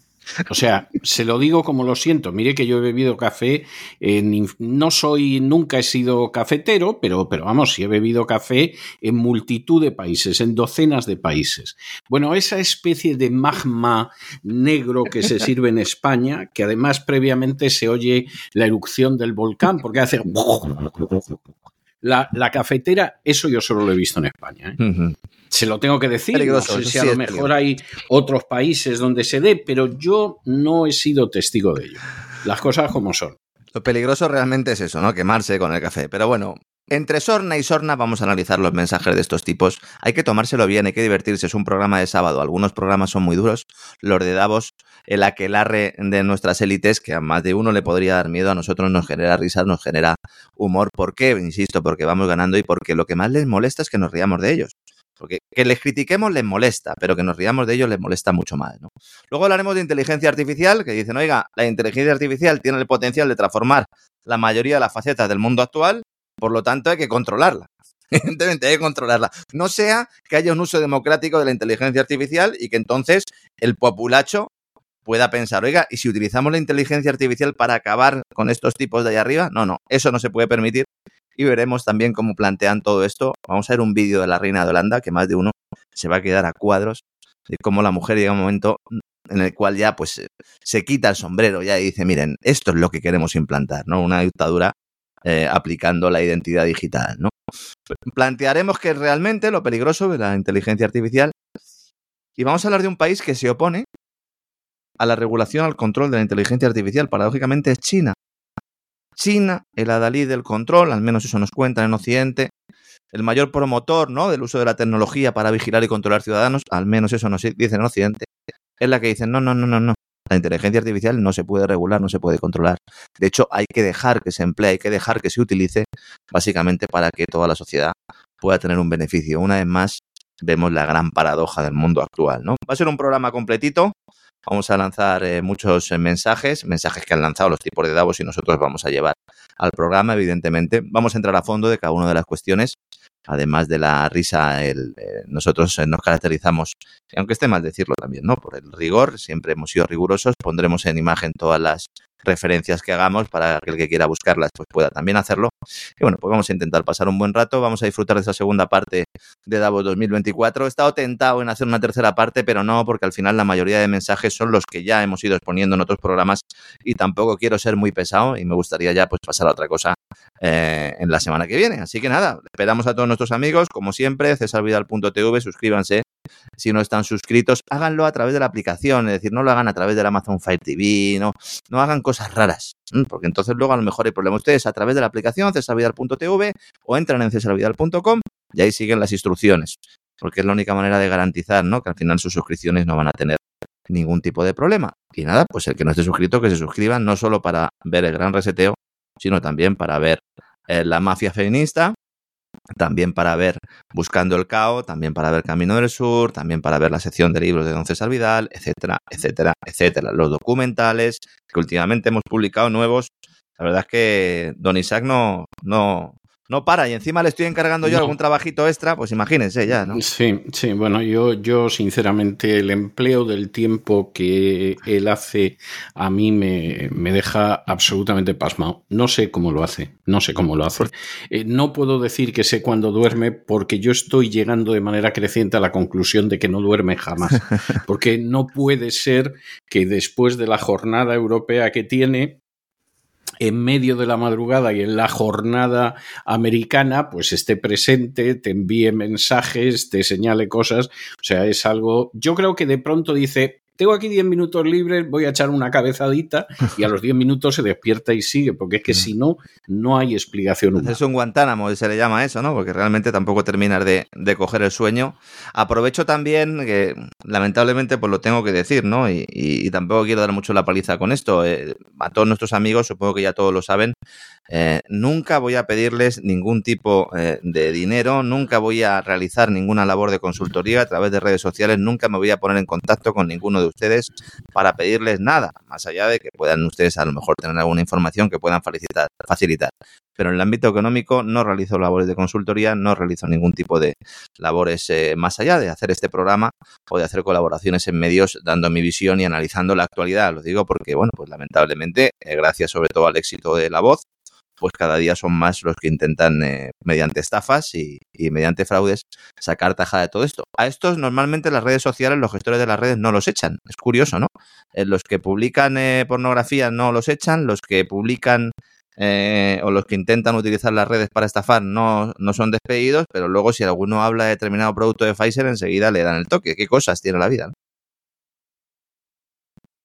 O 0.48 0.54
sea, 0.54 0.88
se 1.02 1.24
lo 1.24 1.38
digo 1.38 1.64
como 1.64 1.84
lo 1.84 1.96
siento. 1.96 2.32
Mire 2.32 2.54
que 2.54 2.66
yo 2.66 2.78
he 2.78 2.80
bebido 2.80 3.16
café, 3.16 3.64
en 4.00 4.46
no 4.58 4.90
soy, 4.90 5.40
nunca 5.40 5.78
he 5.78 5.82
sido 5.82 6.30
cafetero, 6.30 7.00
pero, 7.00 7.28
pero 7.28 7.44
vamos, 7.44 7.72
sí 7.72 7.82
he 7.82 7.86
bebido 7.86 8.26
café 8.26 8.74
en 9.00 9.16
multitud 9.16 9.82
de 9.82 9.92
países, 9.92 10.40
en 10.40 10.54
docenas 10.54 11.06
de 11.06 11.16
países. 11.16 11.76
Bueno, 12.08 12.34
esa 12.34 12.58
especie 12.58 13.16
de 13.16 13.30
magma 13.30 14.10
negro 14.42 15.04
que 15.04 15.22
se 15.22 15.38
sirve 15.38 15.70
en 15.70 15.78
España, 15.78 16.50
que 16.52 16.64
además 16.64 17.00
previamente 17.00 17.70
se 17.70 17.88
oye 17.88 18.26
la 18.52 18.66
erupción 18.66 19.16
del 19.16 19.32
volcán, 19.32 19.78
porque 19.78 20.00
hace... 20.00 20.20
La, 22.02 22.30
la 22.32 22.50
cafetera, 22.50 23.20
eso 23.22 23.46
yo 23.50 23.60
solo 23.60 23.84
lo 23.84 23.92
he 23.92 23.96
visto 23.96 24.20
en 24.20 24.24
España. 24.24 24.74
¿eh? 24.78 25.14
Se 25.60 25.66
lo 25.66 25.78
tengo 25.78 25.98
que 25.98 26.08
decir. 26.08 26.32
Peligroso, 26.38 26.78
no 26.78 26.82
sé 26.82 26.90
si 26.90 26.96
a 26.96 27.02
sí 27.02 27.08
lo 27.08 27.16
mejor 27.16 27.52
hay 27.52 27.76
otros 28.08 28.44
países 28.44 28.98
donde 28.98 29.24
se 29.24 29.42
dé, 29.42 29.56
pero 29.56 29.90
yo 29.98 30.38
no 30.46 30.86
he 30.86 30.92
sido 30.92 31.28
testigo 31.28 31.74
de 31.74 31.84
ello. 31.84 31.98
Las 32.46 32.62
cosas 32.62 32.90
como 32.90 33.12
son. 33.12 33.36
Lo 33.74 33.82
peligroso 33.82 34.26
realmente 34.26 34.72
es 34.72 34.80
eso, 34.80 35.02
¿no? 35.02 35.12
Quemarse 35.12 35.58
con 35.58 35.74
el 35.74 35.82
café. 35.82 36.08
Pero 36.08 36.28
bueno, 36.28 36.54
entre 36.88 37.20
sorna 37.20 37.58
y 37.58 37.62
sorna 37.62 37.94
vamos 37.94 38.22
a 38.22 38.24
analizar 38.24 38.58
los 38.58 38.72
mensajes 38.72 39.14
de 39.14 39.20
estos 39.20 39.44
tipos. 39.44 39.78
Hay 40.00 40.14
que 40.14 40.24
tomárselo 40.24 40.66
bien, 40.66 40.86
hay 40.86 40.94
que 40.94 41.02
divertirse. 41.02 41.46
Es 41.46 41.54
un 41.54 41.64
programa 41.64 42.00
de 42.00 42.06
sábado. 42.06 42.40
Algunos 42.40 42.72
programas 42.72 43.10
son 43.10 43.22
muy 43.22 43.36
duros. 43.36 43.66
Los 44.00 44.18
de 44.20 44.32
Davos, 44.32 44.72
el 45.04 45.22
aquelarre 45.22 45.94
de 45.98 46.22
nuestras 46.24 46.62
élites, 46.62 47.00
que 47.00 47.12
a 47.12 47.20
más 47.20 47.42
de 47.42 47.52
uno 47.52 47.70
le 47.72 47.82
podría 47.82 48.14
dar 48.14 48.30
miedo, 48.30 48.50
a 48.50 48.54
nosotros 48.54 48.90
nos 48.90 49.06
genera 49.06 49.36
risas, 49.36 49.66
nos 49.66 49.82
genera 49.82 50.16
humor. 50.54 50.88
¿Por 50.90 51.14
qué? 51.14 51.30
Insisto, 51.32 51.82
porque 51.82 52.06
vamos 52.06 52.28
ganando 52.28 52.56
y 52.56 52.62
porque 52.62 52.94
lo 52.94 53.04
que 53.04 53.14
más 53.14 53.30
les 53.30 53.46
molesta 53.46 53.82
es 53.82 53.90
que 53.90 53.98
nos 53.98 54.10
riamos 54.10 54.40
de 54.40 54.52
ellos. 54.54 54.72
Porque 55.20 55.40
que 55.54 55.66
les 55.66 55.78
critiquemos 55.78 56.32
les 56.32 56.42
molesta, 56.42 56.94
pero 56.98 57.14
que 57.14 57.22
nos 57.22 57.36
riamos 57.36 57.66
de 57.66 57.74
ellos 57.74 57.90
les 57.90 58.00
molesta 58.00 58.32
mucho 58.32 58.56
más. 58.56 58.80
¿no? 58.80 58.88
Luego 59.30 59.44
hablaremos 59.44 59.74
de 59.74 59.82
inteligencia 59.82 60.30
artificial, 60.30 60.82
que 60.82 60.92
dicen, 60.92 61.14
oiga, 61.18 61.46
la 61.54 61.66
inteligencia 61.66 62.10
artificial 62.10 62.62
tiene 62.62 62.78
el 62.78 62.86
potencial 62.86 63.28
de 63.28 63.36
transformar 63.36 63.84
la 64.24 64.38
mayoría 64.38 64.76
de 64.76 64.80
las 64.80 64.92
facetas 64.92 65.28
del 65.28 65.38
mundo 65.38 65.62
actual, 65.62 66.02
por 66.38 66.52
lo 66.52 66.62
tanto 66.62 66.88
hay 66.88 66.96
que 66.96 67.06
controlarla. 67.06 67.66
Evidentemente 68.10 68.66
hay 68.66 68.76
que 68.76 68.80
controlarla. 68.80 69.30
No 69.52 69.68
sea 69.68 70.08
que 70.26 70.36
haya 70.36 70.54
un 70.54 70.60
uso 70.60 70.80
democrático 70.80 71.38
de 71.38 71.44
la 71.44 71.50
inteligencia 71.50 72.00
artificial 72.00 72.56
y 72.58 72.70
que 72.70 72.78
entonces 72.78 73.24
el 73.58 73.76
populacho 73.76 74.48
pueda 75.04 75.28
pensar, 75.30 75.64
oiga, 75.64 75.86
¿y 75.90 75.98
si 75.98 76.08
utilizamos 76.08 76.50
la 76.50 76.58
inteligencia 76.58 77.10
artificial 77.10 77.54
para 77.54 77.74
acabar 77.74 78.22
con 78.32 78.48
estos 78.48 78.72
tipos 78.72 79.04
de 79.04 79.10
ahí 79.10 79.16
arriba? 79.16 79.50
No, 79.52 79.66
no, 79.66 79.78
eso 79.90 80.10
no 80.12 80.18
se 80.18 80.30
puede 80.30 80.48
permitir 80.48 80.84
y 81.40 81.44
veremos 81.44 81.86
también 81.86 82.12
cómo 82.12 82.34
plantean 82.34 82.82
todo 82.82 83.02
esto. 83.02 83.32
Vamos 83.48 83.70
a 83.70 83.72
ver 83.72 83.80
un 83.80 83.94
vídeo 83.94 84.20
de 84.20 84.26
la 84.26 84.38
reina 84.38 84.62
de 84.62 84.70
Holanda, 84.70 85.00
que 85.00 85.10
más 85.10 85.26
de 85.26 85.36
uno 85.36 85.52
se 85.90 86.06
va 86.06 86.16
a 86.16 86.20
quedar 86.20 86.44
a 86.44 86.52
cuadros, 86.52 87.00
de 87.48 87.56
cómo 87.62 87.80
la 87.80 87.92
mujer 87.92 88.18
llega 88.18 88.28
a 88.28 88.34
un 88.34 88.40
momento 88.40 88.76
en 89.26 89.40
el 89.40 89.54
cual 89.54 89.74
ya 89.78 89.96
pues 89.96 90.20
se 90.62 90.84
quita 90.84 91.08
el 91.08 91.16
sombrero 91.16 91.62
ya 91.62 91.80
y 91.80 91.84
dice, 91.84 92.04
miren, 92.04 92.36
esto 92.42 92.72
es 92.72 92.76
lo 92.76 92.90
que 92.90 93.00
queremos 93.00 93.36
implantar, 93.36 93.84
¿no? 93.86 94.02
Una 94.02 94.20
dictadura 94.20 94.72
eh, 95.24 95.48
aplicando 95.50 96.10
la 96.10 96.20
identidad 96.20 96.66
digital, 96.66 97.16
¿no? 97.18 97.30
Plantearemos 98.14 98.78
que 98.78 98.92
realmente 98.92 99.50
lo 99.50 99.62
peligroso 99.62 100.10
de 100.10 100.18
la 100.18 100.34
inteligencia 100.34 100.84
artificial 100.84 101.30
y 102.36 102.44
vamos 102.44 102.62
a 102.62 102.68
hablar 102.68 102.82
de 102.82 102.88
un 102.88 102.98
país 102.98 103.22
que 103.22 103.34
se 103.34 103.48
opone 103.48 103.84
a 104.98 105.06
la 105.06 105.16
regulación, 105.16 105.64
al 105.64 105.76
control 105.76 106.10
de 106.10 106.18
la 106.18 106.22
inteligencia 106.22 106.68
artificial. 106.68 107.08
Paradójicamente 107.08 107.70
es 107.70 107.78
China. 107.78 108.12
China, 109.14 109.64
el 109.74 109.90
adalid 109.90 110.28
del 110.28 110.42
control, 110.42 110.92
al 110.92 111.00
menos 111.00 111.24
eso 111.24 111.38
nos 111.38 111.50
cuentan 111.50 111.86
en 111.86 111.94
Occidente, 111.94 112.50
el 113.12 113.22
mayor 113.22 113.50
promotor 113.50 114.10
¿no? 114.10 114.30
del 114.30 114.42
uso 114.42 114.58
de 114.58 114.64
la 114.64 114.76
tecnología 114.76 115.32
para 115.32 115.50
vigilar 115.50 115.84
y 115.84 115.88
controlar 115.88 116.22
ciudadanos, 116.22 116.62
al 116.70 116.86
menos 116.86 117.12
eso 117.12 117.28
nos 117.28 117.42
dicen 117.42 117.80
en 117.80 117.86
Occidente, 117.86 118.24
es 118.78 118.88
la 118.88 119.00
que 119.00 119.08
dicen, 119.08 119.30
no, 119.30 119.40
no, 119.40 119.54
no, 119.54 119.66
no, 119.66 119.80
no, 119.80 119.94
la 120.30 120.36
inteligencia 120.36 120.78
artificial 120.78 121.22
no 121.22 121.32
se 121.32 121.44
puede 121.44 121.66
regular, 121.66 122.00
no 122.00 122.08
se 122.08 122.20
puede 122.20 122.38
controlar. 122.38 122.78
De 123.18 123.26
hecho, 123.26 123.48
hay 123.50 123.66
que 123.72 123.82
dejar 123.82 124.22
que 124.22 124.30
se 124.30 124.44
emplee, 124.44 124.70
hay 124.70 124.78
que 124.78 124.90
dejar 124.90 125.20
que 125.20 125.28
se 125.28 125.40
utilice, 125.40 125.84
básicamente 126.32 126.86
para 126.86 127.10
que 127.10 127.26
toda 127.26 127.48
la 127.48 127.56
sociedad 127.56 127.92
pueda 128.40 128.58
tener 128.58 128.78
un 128.78 128.88
beneficio. 128.88 129.40
Una 129.40 129.56
vez 129.56 129.66
más, 129.66 129.98
vemos 130.42 130.72
la 130.72 130.86
gran 130.86 131.10
paradoja 131.10 131.62
del 131.62 131.72
mundo 131.72 132.02
actual, 132.02 132.42
¿no? 132.44 132.52
Va 132.68 132.74
a 132.74 132.76
ser 132.76 132.88
un 132.88 132.96
programa 132.96 133.32
completito. 133.32 133.92
Vamos 134.48 134.70
a 134.70 134.78
lanzar 134.78 135.22
eh, 135.22 135.42
muchos 135.42 135.92
eh, 135.92 135.98
mensajes, 135.98 136.64
mensajes 136.64 137.04
que 137.04 137.12
han 137.12 137.20
lanzado 137.20 137.50
los 137.50 137.58
tipos 137.58 137.86
de 137.86 137.92
Davos 137.92 138.20
y 138.20 138.24
nosotros 138.24 138.58
vamos 138.58 138.86
a 138.86 138.90
llevar 138.90 139.14
al 139.58 139.70
programa, 139.70 140.14
evidentemente. 140.14 140.80
Vamos 140.82 141.14
a 141.14 141.18
entrar 141.18 141.36
a 141.36 141.42
fondo 141.42 141.68
de 141.68 141.76
cada 141.76 141.92
una 141.92 142.08
de 142.08 142.14
las 142.14 142.24
cuestiones. 142.24 142.74
Además 143.26 143.68
de 143.68 143.78
la 143.78 144.08
risa, 144.08 144.64
el, 144.64 144.94
eh, 144.96 145.24
nosotros 145.26 145.78
nos 145.86 146.00
caracterizamos, 146.00 146.72
aunque 147.14 147.34
esté 147.34 147.48
mal 147.48 147.62
decirlo 147.62 147.94
también, 147.94 148.24
¿no? 148.24 148.36
Por 148.36 148.56
el 148.56 148.72
rigor, 148.72 149.18
siempre 149.18 149.52
hemos 149.52 149.70
sido 149.70 149.84
rigurosos. 149.84 150.34
Pondremos 150.42 150.86
en 150.86 150.96
imagen 150.96 151.32
todas 151.36 151.60
las 151.60 151.88
referencias 152.24 152.82
que 152.82 152.92
hagamos 152.92 153.28
para 153.28 153.60
que 153.60 153.70
el 153.70 153.76
que 153.76 153.88
quiera 153.88 154.06
buscarlas 154.06 154.50
pues 154.54 154.66
pueda 154.70 154.90
también 154.90 155.16
hacerlo. 155.16 155.50
Y 155.98 156.04
bueno, 156.04 156.16
pues 156.20 156.30
vamos 156.30 156.48
a 156.50 156.52
intentar 156.52 156.84
pasar 156.84 157.08
un 157.08 157.18
buen 157.18 157.34
rato, 157.34 157.60
vamos 157.60 157.82
a 157.82 157.86
disfrutar 157.86 158.16
de 158.16 158.22
esa 158.22 158.32
segunda 158.32 158.66
parte 158.66 159.04
de 159.46 159.58
Davos 159.58 159.84
2024. 159.84 160.64
He 160.64 160.68
estado 160.68 160.94
tentado 160.94 161.42
en 161.42 161.48
hacer 161.48 161.66
una 161.66 161.80
tercera 161.80 162.14
parte, 162.14 162.44
pero 162.44 162.64
no, 162.64 162.84
porque 162.84 163.06
al 163.06 163.12
final 163.12 163.36
la 163.36 163.44
mayoría 163.44 163.80
de 163.80 163.88
mensajes 163.88 164.34
son 164.34 164.52
los 164.52 164.64
que 164.66 164.84
ya 164.84 165.02
hemos 165.02 165.22
ido 165.24 165.36
exponiendo 165.36 165.74
en 165.76 165.80
otros 165.80 165.98
programas 165.98 166.40
y 166.84 166.94
tampoco 166.94 167.36
quiero 167.36 167.58
ser 167.58 167.76
muy 167.76 167.92
pesado 167.92 168.36
y 168.36 168.44
me 168.44 168.54
gustaría 168.54 168.92
ya 168.92 169.08
pues 169.08 169.20
pasar 169.24 169.48
a 169.48 169.52
otra 169.52 169.68
cosa 169.68 169.94
eh, 170.40 170.94
en 170.98 171.10
la 171.10 171.20
semana 171.20 171.46
que 171.46 171.56
viene. 171.56 171.80
Así 171.80 172.00
que 172.00 172.08
nada, 172.08 172.40
esperamos 172.44 172.86
a 172.86 172.94
todos 172.94 173.06
nuestros 173.06 173.32
amigos, 173.32 173.68
como 173.68 173.92
siempre, 173.92 174.36
cesarvidal.tv, 174.36 175.40
suscríbanse 175.40 176.02
si 176.56 176.72
no 176.72 176.80
están 176.80 177.04
suscritos, 177.04 177.62
háganlo 177.70 178.06
a 178.06 178.12
través 178.12 178.34
de 178.34 178.40
la 178.40 178.46
aplicación, 178.46 179.08
es 179.08 179.14
decir, 179.14 179.32
no 179.32 179.42
lo 179.42 179.50
hagan 179.50 179.68
a 179.68 179.74
través 179.74 179.96
del 179.96 180.06
Amazon 180.06 180.40
Fire 180.40 180.58
TV, 180.58 181.18
no, 181.18 181.32
no 181.70 181.80
hagan 181.80 182.02
cosas 182.02 182.34
raras, 182.34 182.72
porque 183.08 183.26
entonces 183.26 183.54
luego 183.56 183.72
a 183.72 183.76
lo 183.76 183.82
mejor 183.82 184.06
hay 184.06 184.12
problema. 184.12 184.36
Ustedes 184.36 184.66
a 184.66 184.72
través 184.72 184.94
de 184.94 185.00
la 185.00 185.06
aplicación 185.06 185.52
cesarvidal.tv 185.52 186.52
o 186.86 186.96
entran 186.96 187.22
en 187.22 187.30
cesarvidal.com 187.30 188.20
y 188.52 188.60
ahí 188.62 188.72
siguen 188.72 189.00
las 189.00 189.12
instrucciones, 189.12 189.76
porque 190.18 190.40
es 190.40 190.46
la 190.46 190.52
única 190.52 190.74
manera 190.74 190.98
de 190.98 191.08
garantizar 191.08 191.64
¿no? 191.64 191.82
que 191.82 191.90
al 191.90 191.96
final 191.96 192.18
sus 192.18 192.32
suscripciones 192.32 192.86
no 192.86 192.96
van 192.96 193.08
a 193.08 193.12
tener 193.12 193.36
ningún 193.88 194.20
tipo 194.20 194.44
de 194.44 194.54
problema. 194.54 194.92
Y 195.12 195.24
nada, 195.24 195.46
pues 195.48 195.66
el 195.68 195.74
que 195.74 195.84
no 195.84 195.90
esté 195.90 196.04
suscrito, 196.04 196.40
que 196.40 196.50
se 196.50 196.56
suscriba 196.56 196.98
no 196.98 197.16
solo 197.16 197.42
para 197.42 197.68
ver 197.84 198.04
el 198.04 198.12
gran 198.12 198.32
reseteo, 198.32 198.74
sino 199.18 199.40
también 199.40 199.76
para 199.76 199.98
ver 199.98 200.20
eh, 200.68 200.84
la 200.84 201.00
mafia 201.00 201.32
feminista, 201.32 201.94
también 202.76 203.12
para 203.12 203.36
ver 203.36 203.58
Buscando 203.94 204.36
el 204.36 204.46
Cao, 204.46 204.82
también 204.84 205.14
para 205.14 205.30
ver 205.30 205.42
Camino 205.42 205.76
del 205.76 205.90
Sur, 205.90 206.32
también 206.32 206.62
para 206.62 206.78
ver 206.78 206.90
la 206.90 207.00
sección 207.00 207.32
de 207.32 207.40
libros 207.40 207.66
de 207.66 207.72
Don 207.72 207.86
César 207.86 208.08
Vidal, 208.08 208.48
etcétera, 208.52 208.98
etcétera, 209.10 209.54
etcétera. 209.66 210.12
Los 210.12 210.30
documentales 210.30 211.18
que 211.48 211.60
últimamente 211.60 212.08
hemos 212.10 212.22
publicado 212.28 212.70
nuevos. 212.70 213.08
La 213.58 213.64
verdad 213.64 213.80
es 213.80 213.86
que 213.86 214.54
Don 214.56 214.76
Isaac 214.76 215.04
no, 215.04 215.46
no, 215.62 216.16
no 216.50 216.64
para 216.64 216.88
y 216.88 216.92
encima 216.92 217.22
le 217.22 217.28
estoy 217.28 217.46
encargando 217.46 217.86
yo 217.86 217.96
algún 217.98 218.16
trabajito 218.16 218.66
extra, 218.66 218.96
pues 218.96 219.12
imagínense 219.12 219.68
ya, 219.68 219.86
¿no? 219.86 220.00
Sí, 220.00 220.42
sí, 220.52 220.72
bueno, 220.72 221.00
yo, 221.00 221.34
yo 221.34 221.70
sinceramente 221.70 222.58
el 222.58 222.70
empleo 222.70 223.24
del 223.24 223.50
tiempo 223.50 224.12
que 224.12 224.76
él 224.84 225.06
hace 225.06 225.58
a 225.94 226.10
mí 226.10 226.32
me, 226.32 226.88
me 226.90 227.12
deja 227.12 227.54
absolutamente 227.54 228.34
pasmado. 228.34 228.84
No 228.88 229.06
sé 229.06 229.30
cómo 229.30 229.52
lo 229.52 229.62
hace, 229.62 229.92
no 230.06 230.20
sé 230.20 230.34
cómo 230.34 230.56
lo 230.56 230.66
hace. 230.66 230.86
Eh, 231.30 231.44
no 231.44 231.72
puedo 231.72 232.00
decir 232.00 232.32
que 232.32 232.42
sé 232.42 232.62
cuándo 232.62 232.90
duerme 232.90 233.30
porque 233.30 233.78
yo 233.78 233.92
estoy 233.92 234.28
llegando 234.28 234.72
de 234.72 234.80
manera 234.80 235.12
creciente 235.12 235.56
a 235.56 235.60
la 235.60 235.70
conclusión 235.70 236.28
de 236.28 236.40
que 236.40 236.48
no 236.48 236.60
duerme 236.60 236.96
jamás. 236.96 237.30
Porque 237.86 238.18
no 238.18 238.46
puede 238.46 238.90
ser 238.90 239.34
que 239.68 239.86
después 239.86 240.36
de 240.36 240.46
la 240.46 240.58
jornada 240.58 241.14
europea 241.14 241.70
que 241.70 241.84
tiene, 241.84 242.40
en 243.40 243.56
medio 243.56 243.96
de 243.96 244.06
la 244.06 244.16
madrugada 244.16 244.72
y 244.72 244.82
en 244.82 244.96
la 244.96 245.08
jornada 245.08 245.96
americana, 246.24 247.10
pues 247.10 247.32
esté 247.32 247.56
presente, 247.56 248.36
te 248.36 248.50
envíe 248.50 248.92
mensajes, 248.92 249.90
te 249.90 250.04
señale 250.04 250.46
cosas. 250.46 250.86
O 250.86 251.22
sea, 251.22 251.46
es 251.46 251.66
algo. 251.66 252.10
Yo 252.14 252.34
creo 252.34 252.54
que 252.54 252.66
de 252.66 252.78
pronto 252.78 253.14
dice, 253.14 253.62
tengo 253.80 253.94
aquí 253.94 254.08
10 254.08 254.26
minutos 254.26 254.62
libres, 254.66 255.08
voy 255.08 255.24
a 255.24 255.30
echar 255.30 255.48
una 255.48 255.70
cabezadita 255.70 256.46
y 256.76 256.84
a 256.84 256.88
los 256.88 257.00
10 257.00 257.14
minutos 257.14 257.54
se 257.54 257.62
despierta 257.62 258.12
y 258.12 258.20
sigue, 258.20 258.52
porque 258.52 258.76
es 258.76 258.82
que 258.82 258.92
si 258.92 259.14
no, 259.14 259.38
no 259.68 259.96
hay 259.96 260.12
explicación 260.12 260.74
humana. 260.74 260.90
Es 260.90 261.00
un 261.00 261.14
Guantánamo, 261.14 261.74
se 261.74 261.88
le 261.88 261.96
llama 261.96 262.22
eso, 262.22 262.42
¿no? 262.42 262.52
Porque 262.52 262.74
realmente 262.74 263.10
tampoco 263.10 263.42
terminas 263.42 263.82
de, 263.86 264.06
de 264.14 264.36
coger 264.36 264.60
el 264.60 264.70
sueño. 264.70 265.16
Aprovecho 265.54 266.04
también, 266.04 266.58
que 266.66 266.94
lamentablemente 267.24 267.96
pues 267.96 268.10
lo 268.10 268.20
tengo 268.20 268.44
que 268.44 268.52
decir, 268.52 268.84
¿no? 268.84 269.08
Y, 269.08 269.24
y, 269.30 269.66
y 269.66 269.70
tampoco 269.70 270.04
quiero 270.04 270.20
dar 270.20 270.32
mucho 270.32 270.52
la 270.52 270.66
paliza 270.66 270.98
con 270.98 271.10
esto. 271.10 271.46
Eh, 271.46 271.74
a 272.00 272.10
todos 272.10 272.28
nuestros 272.28 272.52
amigos, 272.52 272.86
supongo 272.86 273.14
que 273.14 273.22
ya 273.22 273.32
todos 273.32 273.54
lo 273.54 273.62
saben, 273.62 273.94
eh, 274.52 274.80
nunca 274.88 275.38
voy 275.38 275.54
a 275.54 275.64
pedirles 275.64 276.24
ningún 276.24 276.64
tipo 276.64 277.08
eh, 277.16 277.38
de 277.44 277.70
dinero, 277.70 278.24
nunca 278.24 278.58
voy 278.58 278.82
a 278.82 279.00
realizar 279.00 279.48
ninguna 279.48 279.86
labor 279.86 280.10
de 280.10 280.18
consultoría 280.18 280.80
a 280.80 280.86
través 280.86 281.12
de 281.12 281.20
redes 281.20 281.40
sociales, 281.40 281.78
nunca 281.78 282.08
me 282.08 282.18
voy 282.18 282.30
a 282.30 282.38
poner 282.38 282.56
en 282.56 282.66
contacto 282.66 283.14
con 283.14 283.28
ninguno 283.28 283.60
de 283.60 283.68
ustedes 283.68 284.08
para 284.52 284.74
pedirles 284.74 285.20
nada, 285.20 285.52
más 285.66 285.86
allá 285.86 286.08
de 286.08 286.18
que 286.18 286.30
puedan 286.36 286.64
ustedes 286.64 286.98
a 286.98 287.04
lo 287.04 287.12
mejor 287.12 287.36
tener 287.36 287.56
alguna 287.56 287.80
información 287.80 288.28
que 288.28 288.40
puedan 288.40 288.60
facilitar. 288.60 289.06
facilitar. 289.26 289.70
Pero 290.16 290.30
en 290.30 290.34
el 290.34 290.40
ámbito 290.40 290.68
económico 290.68 291.22
no 291.22 291.44
realizo 291.44 291.78
labores 291.78 292.06
de 292.06 292.14
consultoría, 292.14 292.74
no 292.74 292.94
realizo 292.94 293.26
ningún 293.26 293.52
tipo 293.52 293.80
de 293.80 293.94
labores 294.38 294.90
eh, 294.90 295.14
más 295.16 295.40
allá 295.40 295.58
de 295.58 295.68
hacer 295.68 295.90
este 295.90 296.08
programa 296.08 296.50
o 296.90 296.98
de 296.98 297.04
hacer 297.04 297.22
colaboraciones 297.22 297.86
en 297.88 297.98
medios 297.98 298.38
dando 298.44 298.68
mi 298.68 298.82
visión 298.82 299.20
y 299.20 299.24
analizando 299.24 299.74
la 299.74 299.84
actualidad. 299.84 300.34
Lo 300.34 300.42
digo 300.42 300.66
porque, 300.66 300.94
bueno, 300.94 301.12
pues 301.16 301.30
lamentablemente, 301.30 302.10
eh, 302.20 302.36
gracias 302.36 302.70
sobre 302.72 302.88
todo 302.88 303.06
al 303.06 303.16
éxito 303.16 303.54
de 303.56 303.70
la 303.70 303.80
voz, 303.80 304.02
pues 304.60 304.72
cada 304.72 304.96
día 304.96 305.16
son 305.16 305.32
más 305.32 305.62
los 305.62 305.74
que 305.76 305.88
intentan, 305.88 306.42
eh, 306.42 306.70
mediante 306.84 307.20
estafas 307.20 307.74
y, 307.74 307.98
mediante 308.30 308.64
fraudes, 308.64 309.02
sacar 309.40 309.74
tajada 309.74 310.04
de 310.04 310.08
todo 310.08 310.24
esto. 310.24 310.44
A 310.56 310.66
estos 310.66 310.98
normalmente 310.98 311.50
las 311.50 311.64
redes 311.64 311.82
sociales, 311.82 312.18
los 312.18 312.32
gestores 312.32 312.60
de 312.60 312.66
las 312.66 312.78
redes 312.78 312.98
no 312.98 313.10
los 313.12 313.26
echan. 313.28 313.58
Es 313.68 313.76
curioso, 313.76 314.18
¿no? 314.20 314.28
Eh, 314.74 314.84
los 314.84 315.02
que 315.02 315.18
publican 315.18 315.76
eh, 315.78 316.04
pornografía 316.06 316.70
no 316.70 316.92
los 316.92 317.08
echan, 317.08 317.46
los 317.46 317.60
que 317.62 317.84
publican 317.84 318.52
eh, 318.96 319.60
o 319.62 319.70
los 319.70 319.86
que 319.86 319.94
intentan 319.94 320.36
utilizar 320.36 320.72
las 320.72 320.86
redes 320.86 321.08
para 321.10 321.24
estafar 321.26 321.62
no, 321.62 322.12
no 322.18 322.32
son 322.34 322.50
despedidos, 322.50 323.06
pero 323.10 323.28
luego 323.28 323.52
si 323.52 323.64
alguno 323.64 324.02
habla 324.02 324.24
de 324.24 324.30
determinado 324.30 324.74
producto 324.74 325.04
de 325.06 325.14
Pfizer, 325.14 325.46
enseguida 325.46 325.90
le 325.90 326.02
dan 326.02 326.16
el 326.16 326.28
toque. 326.28 326.54
¿Qué 326.54 326.66
cosas 326.66 327.00
tiene 327.00 327.18
la 327.18 327.28
vida? 327.28 327.50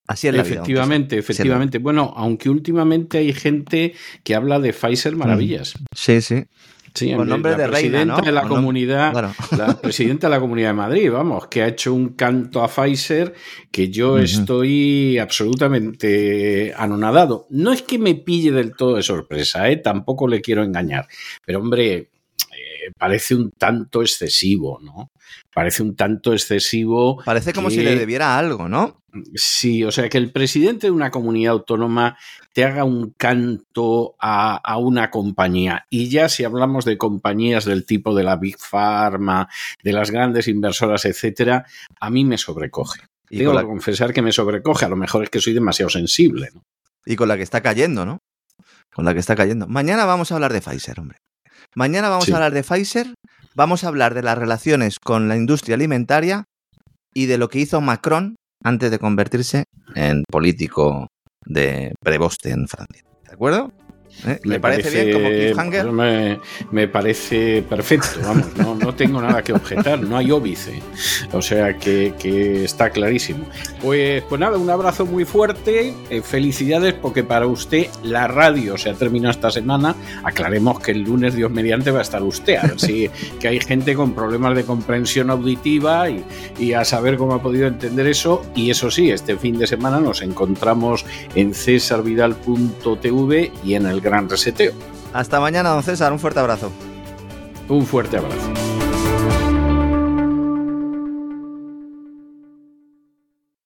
Así 0.08 0.28
es 0.28 0.36
la 0.36 0.42
efectivamente, 0.42 1.16
vida, 1.16 1.20
efectivamente. 1.22 1.80
Bueno, 1.80 2.14
aunque 2.16 2.50
últimamente 2.50 3.18
hay 3.18 3.34
gente 3.34 3.94
que 4.24 4.36
habla 4.36 4.60
de 4.60 4.72
Pfizer 4.72 5.16
maravillas. 5.16 5.74
Sí, 5.96 6.22
sí. 6.22 6.46
Sí, 6.94 7.12
Con 7.14 7.28
nombre 7.28 7.52
la 7.52 7.58
de 7.58 7.68
presidenta 7.68 7.98
reina, 7.98 8.16
¿no? 8.16 8.22
de 8.26 8.32
la 8.32 8.42
Con 8.44 8.50
comunidad, 8.52 9.12
claro. 9.12 9.34
la 9.58 9.78
presidenta 9.82 10.28
de 10.28 10.32
la 10.32 10.40
comunidad 10.40 10.70
de 10.70 10.74
Madrid, 10.76 11.12
vamos, 11.12 11.48
que 11.48 11.62
ha 11.62 11.68
hecho 11.68 11.94
un 11.94 12.10
canto 12.14 12.64
a 12.64 12.70
Pfizer 12.70 13.34
que 13.70 13.90
yo 13.90 14.14
uh 14.14 14.20
-huh. 14.20 14.24
estoy 14.24 15.18
absolutamente 15.18 16.74
anonadado. 16.78 17.48
No 17.50 17.74
es 17.74 17.82
que 17.82 18.00
me 18.00 18.16
pille 18.16 18.54
del 18.54 18.78
todo 18.78 18.96
de 18.96 19.04
sorpresa, 19.04 19.70
¿eh? 19.70 19.76
tampoco 19.76 20.26
le 20.30 20.40
quiero 20.40 20.64
engañar, 20.64 21.06
pero 21.46 21.60
hombre, 21.60 22.12
eh, 22.52 22.92
parece 22.98 23.36
un 23.36 23.52
tanto 23.52 24.02
excesivo, 24.02 24.80
¿no? 24.82 25.10
Parece 25.54 25.84
un 25.84 25.96
tanto 25.96 26.34
excesivo. 26.34 27.22
Parece 27.24 27.54
como 27.54 27.70
que... 27.70 27.76
si 27.76 27.84
le 27.84 27.96
debiera 27.96 28.38
algo, 28.38 28.68
¿no? 28.70 29.00
Sí, 29.34 29.84
o 29.84 29.92
sea, 29.92 30.10
que 30.10 30.18
el 30.18 30.32
presidente 30.32 30.88
de 30.88 30.92
una 30.92 31.10
comunidad 31.10 31.54
autónoma 31.54 32.18
te 32.54 32.66
haga 32.66 32.84
un 32.84 33.14
canto 33.18 34.16
a, 34.20 34.58
a, 34.58 34.78
una 34.78 35.10
compañía. 35.10 35.86
Y 35.90 36.10
ya 36.10 36.28
si 36.28 36.44
hablamos 36.44 36.84
de 36.84 36.98
compañías 36.98 37.64
del 37.66 37.86
tipo 37.86 38.14
de 38.14 38.24
la 38.24 38.36
Big 38.36 38.58
Pharma, 38.60 39.48
de 39.82 39.94
las 39.94 40.12
grandes 40.12 40.48
inversoras, 40.50 41.06
etcétera, 41.06 41.66
a 42.00 42.10
mí 42.10 42.26
me 42.26 42.38
sobrecoge. 42.38 43.02
Y 43.30 43.40
Tengo 43.40 43.54
la... 43.54 43.62
que 43.62 43.68
confesar 43.68 44.14
que 44.14 44.22
me 44.22 44.32
sobrecoge. 44.32 44.86
A 44.86 44.90
lo 44.90 44.98
mejor 44.98 45.24
es 45.24 45.30
que 45.30 45.40
soy 45.40 45.54
demasiado 45.54 45.90
sensible. 45.90 46.50
¿no? 46.54 46.64
Y 47.06 47.16
con 47.16 47.28
la 47.28 47.38
que 47.38 47.44
está 47.44 47.62
cayendo, 47.62 48.06
¿no? 48.06 48.20
Con 48.94 49.06
la 49.06 49.14
que 49.14 49.20
está 49.20 49.36
cayendo. 49.36 49.68
Mañana 49.68 50.06
vamos 50.06 50.32
a 50.32 50.36
hablar 50.36 50.54
de 50.54 50.62
Pfizer, 50.62 51.00
hombre. 51.00 51.20
Mañana 51.74 52.10
vamos 52.10 52.26
Sí. 52.26 52.32
a 52.32 52.36
hablar 52.36 52.54
de 52.54 52.64
Pfizer, 52.64 53.14
vamos 53.56 53.84
a 53.84 53.88
hablar 53.88 54.14
de 54.14 54.22
las 54.24 54.38
relaciones 54.38 55.00
con 55.00 55.28
la 55.28 55.36
industria 55.36 55.76
alimentaria 55.76 56.46
y 57.14 57.26
de 57.26 57.38
lo 57.38 57.50
que 57.50 57.60
hizo 57.60 57.82
Macron 57.82 58.36
antes 58.64 58.92
de 58.92 59.00
convertirse 59.00 59.64
en 59.96 60.24
político 60.30 61.08
de 61.46 61.94
preboste 62.04 62.52
en 62.52 62.68
Francia. 62.68 63.04
¿De 63.24 63.34
acuerdo? 63.34 63.72
¿Eh? 64.26 64.40
¿Le 64.44 64.60
parece, 64.60 65.04
bien 65.04 65.14
como 65.14 65.30
cliffhanger? 65.30 65.92
Me, 65.92 66.40
me 66.72 66.88
parece 66.88 67.62
perfecto, 67.62 68.20
vamos, 68.24 68.48
no, 68.58 68.76
no 68.76 68.96
tengo 68.96 69.22
nada 69.22 69.44
que 69.44 69.54
objetar, 69.54 70.00
no 70.02 70.18
hay 70.18 70.32
óbice. 70.32 70.82
O 71.32 71.42
sea 71.42 71.78
que, 71.78 72.14
que 72.18 72.64
está 72.64 72.90
clarísimo. 72.90 73.46
Pues, 73.82 74.24
pues 74.24 74.40
nada, 74.40 74.58
un 74.58 74.70
abrazo 74.70 75.06
muy 75.06 75.26
fuerte, 75.26 75.94
eh, 76.10 76.22
felicidades 76.22 76.94
porque 76.94 77.24
para 77.24 77.48
usted 77.48 77.88
la 78.04 78.28
radio 78.28 78.78
se 78.78 78.90
ha 78.90 78.94
terminado 78.94 79.32
esta 79.32 79.52
semana. 79.52 79.96
Aclaremos 80.24 80.80
que 80.80 80.92
el 80.92 81.04
lunes, 81.04 81.36
Dios 81.36 81.52
mediante, 81.52 81.92
va 81.92 82.00
a 82.00 82.04
estar 82.04 82.24
usted. 82.24 82.58
A 82.58 82.64
ver 82.68 82.80
si 82.80 83.10
que 83.40 83.48
hay 83.48 83.60
gente 83.60 83.96
con 83.96 84.14
problemas 84.14 84.56
de 84.56 84.64
comprensión 84.64 85.30
auditiva 85.30 86.10
y, 86.10 86.24
y 86.58 86.74
a 86.74 86.84
saber 86.86 87.18
cómo 87.18 87.34
ha 87.36 87.42
podido 87.42 87.68
entender 87.68 88.08
eso. 88.08 88.44
Y 88.56 88.72
eso 88.72 88.90
sí, 88.90 89.12
este 89.12 89.38
fin 89.38 89.58
de 89.58 89.68
semana 89.68 90.00
nos 90.00 90.22
encontramos 90.22 91.06
en 91.36 91.54
cesarvidal.tv 91.54 93.52
y 93.64 93.74
en 93.76 93.86
el 93.86 94.02
Gran 94.06 94.30
Reseteo. 94.30 94.72
Hasta 95.14 95.40
mañana, 95.40 95.70
don 95.70 95.82
César. 95.82 96.14
Un 96.14 96.20
fuerte 96.20 96.40
abrazo. 96.40 96.72
Un 97.68 97.86
fuerte 97.86 98.18
abrazo. 98.18 98.65